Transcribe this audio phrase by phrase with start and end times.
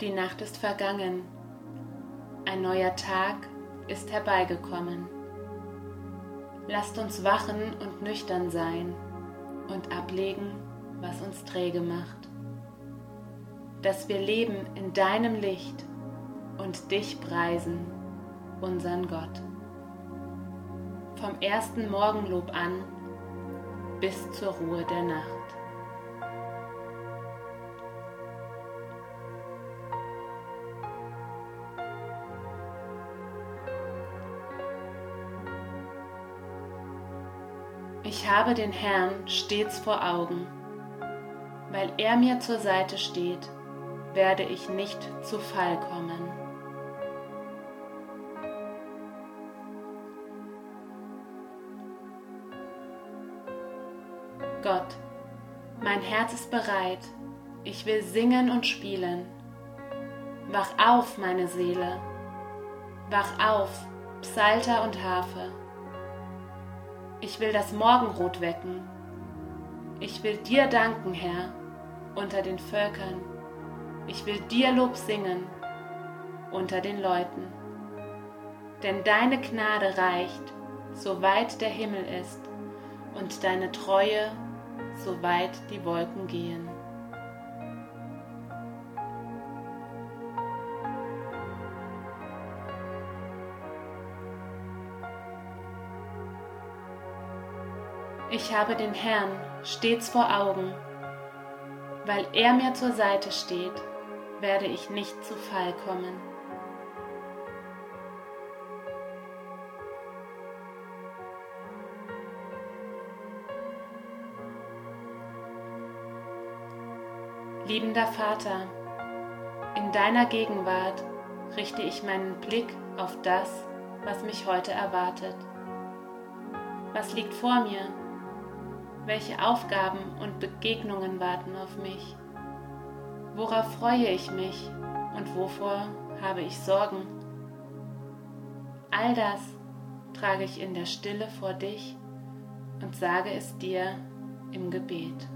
[0.00, 1.22] Die Nacht ist vergangen,
[2.46, 3.36] ein neuer Tag
[3.86, 5.06] ist herbeigekommen.
[6.66, 8.92] Lasst uns wachen und nüchtern sein
[9.68, 10.50] und ablegen,
[11.00, 12.28] was uns träge macht,
[13.82, 15.84] dass wir leben in deinem Licht
[16.58, 17.86] und dich preisen,
[18.60, 19.42] unseren Gott.
[21.16, 22.82] Vom ersten Morgenlob an
[24.00, 25.33] bis zur Ruhe der Nacht.
[38.06, 40.46] Ich habe den Herrn stets vor Augen.
[41.70, 43.48] Weil er mir zur Seite steht,
[44.12, 46.30] werde ich nicht zu Fall kommen.
[54.62, 54.96] Gott,
[55.82, 57.00] mein Herz ist bereit,
[57.64, 59.26] ich will singen und spielen.
[60.50, 62.00] Wach auf, meine Seele,
[63.10, 63.86] wach auf,
[64.20, 65.63] Psalter und Harfe.
[67.24, 68.86] Ich will das Morgenrot wecken.
[69.98, 71.54] Ich will dir danken, Herr,
[72.14, 73.18] unter den Völkern.
[74.06, 75.46] Ich will dir Lob singen
[76.52, 77.46] unter den Leuten.
[78.82, 80.52] Denn deine Gnade reicht,
[80.92, 82.42] so weit der Himmel ist,
[83.14, 84.30] und deine Treue,
[84.94, 86.68] so weit die Wolken gehen.
[98.34, 99.30] Ich habe den Herrn
[99.62, 100.74] stets vor Augen.
[102.04, 103.80] Weil er mir zur Seite steht,
[104.40, 106.20] werde ich nicht zu Fall kommen.
[117.68, 118.66] Liebender Vater,
[119.76, 121.04] in deiner Gegenwart
[121.56, 123.64] richte ich meinen Blick auf das,
[124.04, 125.36] was mich heute erwartet.
[126.94, 128.03] Was liegt vor mir?
[129.06, 132.16] Welche Aufgaben und Begegnungen warten auf mich?
[133.34, 134.70] Worauf freue ich mich
[135.14, 135.88] und wovor
[136.22, 137.06] habe ich Sorgen?
[138.90, 139.40] All das
[140.14, 141.96] trage ich in der Stille vor dich
[142.80, 143.98] und sage es dir
[144.52, 145.28] im Gebet.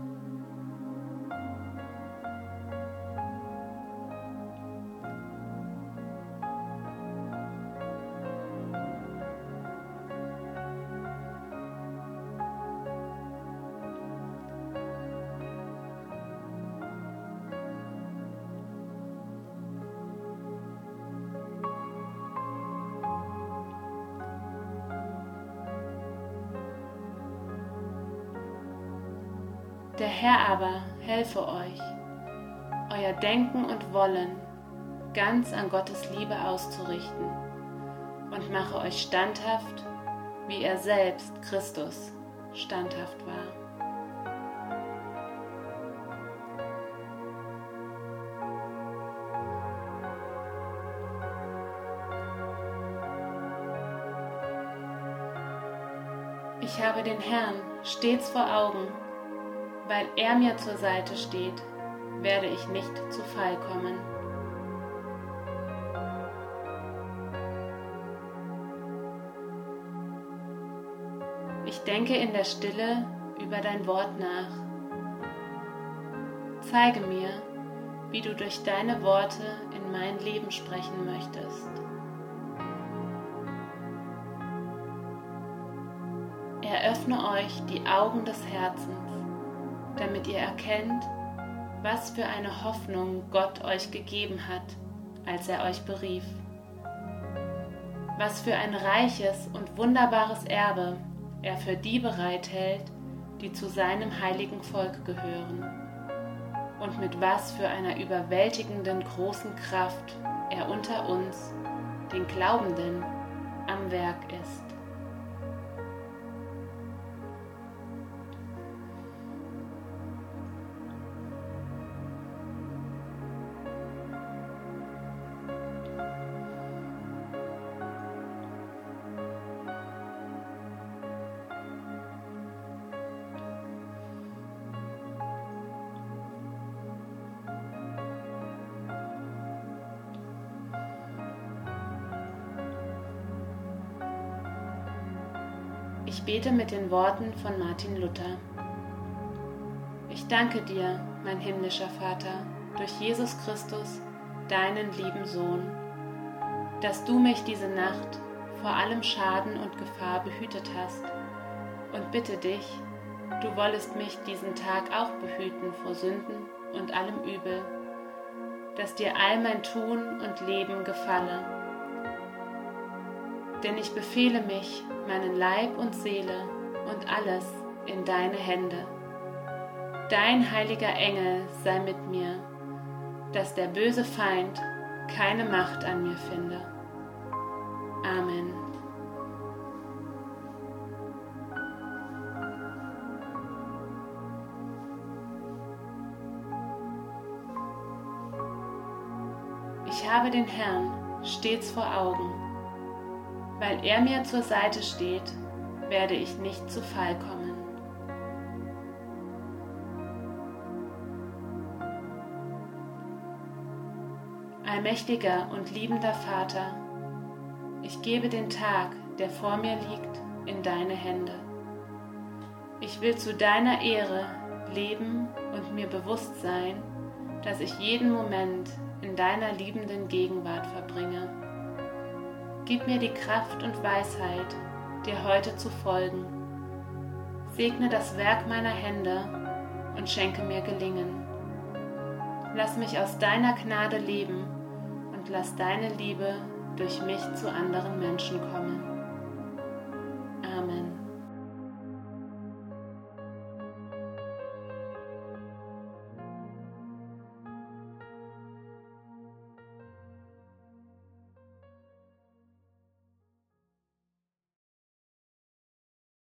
[29.99, 31.81] Der Herr aber helfe euch,
[32.93, 34.37] euer Denken und Wollen
[35.13, 37.27] ganz an Gottes Liebe auszurichten
[38.31, 39.85] und mache euch standhaft,
[40.47, 42.13] wie er selbst, Christus,
[42.55, 43.35] standhaft war.
[56.61, 58.87] Ich habe den Herrn stets vor Augen
[59.89, 61.63] weil er mir zur Seite steht,
[62.21, 63.99] werde ich nicht zu Fall kommen.
[71.65, 73.07] Ich denke in der Stille
[73.43, 74.51] über dein Wort nach.
[76.61, 77.31] Zeige mir,
[78.11, 79.43] wie du durch deine Worte
[79.75, 81.71] in mein Leben sprechen möchtest.
[86.63, 89.19] Eröffne euch die Augen des Herzens
[89.99, 91.05] damit ihr erkennt,
[91.83, 94.63] was für eine Hoffnung Gott euch gegeben hat,
[95.27, 96.25] als er euch berief.
[98.19, 100.97] Was für ein reiches und wunderbares Erbe
[101.43, 102.83] er für die bereithält,
[103.41, 105.65] die zu seinem heiligen Volk gehören.
[106.81, 110.17] Und mit was für einer überwältigenden großen Kraft
[110.51, 111.53] er unter uns,
[112.13, 113.05] den Glaubenden,
[113.69, 114.78] am Werk ist.
[146.09, 148.39] Ich bete mit den Worten von Martin Luther.
[150.09, 152.47] Ich danke dir, mein himmlischer Vater,
[152.79, 154.01] durch Jesus Christus,
[154.49, 155.71] deinen lieben Sohn,
[156.81, 158.19] dass du mich diese Nacht
[158.63, 161.05] vor allem Schaden und Gefahr behütet hast
[161.93, 162.67] und bitte dich,
[163.43, 167.61] du wollest mich diesen Tag auch behüten vor Sünden und allem Übel,
[168.79, 171.58] dass dir all mein Tun und Leben gefalle.
[173.63, 176.45] Denn ich befehle mich, meinen Leib und Seele
[176.91, 177.45] und alles
[177.87, 178.87] in deine Hände.
[180.11, 182.43] Dein heiliger Engel sei mit mir,
[183.33, 184.61] dass der böse Feind
[185.15, 186.61] keine Macht an mir finde.
[188.05, 188.55] Amen.
[199.87, 202.48] Ich habe den Herrn stets vor Augen.
[203.59, 205.33] Weil er mir zur Seite steht,
[205.89, 207.55] werde ich nicht zu Fall kommen.
[214.65, 216.77] Allmächtiger und liebender Vater,
[217.83, 221.33] ich gebe den Tag, der vor mir liegt, in deine Hände.
[222.81, 224.27] Ich will zu deiner Ehre
[224.73, 226.83] leben und mir bewusst sein,
[227.43, 228.71] dass ich jeden Moment
[229.03, 231.48] in deiner liebenden Gegenwart verbringe.
[232.69, 234.55] Gib mir die Kraft und Weisheit,
[235.07, 236.27] dir heute zu folgen.
[237.57, 239.25] Segne das Werk meiner Hände
[239.97, 241.27] und schenke mir Gelingen.
[242.55, 244.45] Lass mich aus deiner Gnade leben
[245.15, 246.35] und lass deine Liebe
[246.77, 248.78] durch mich zu anderen Menschen kommen.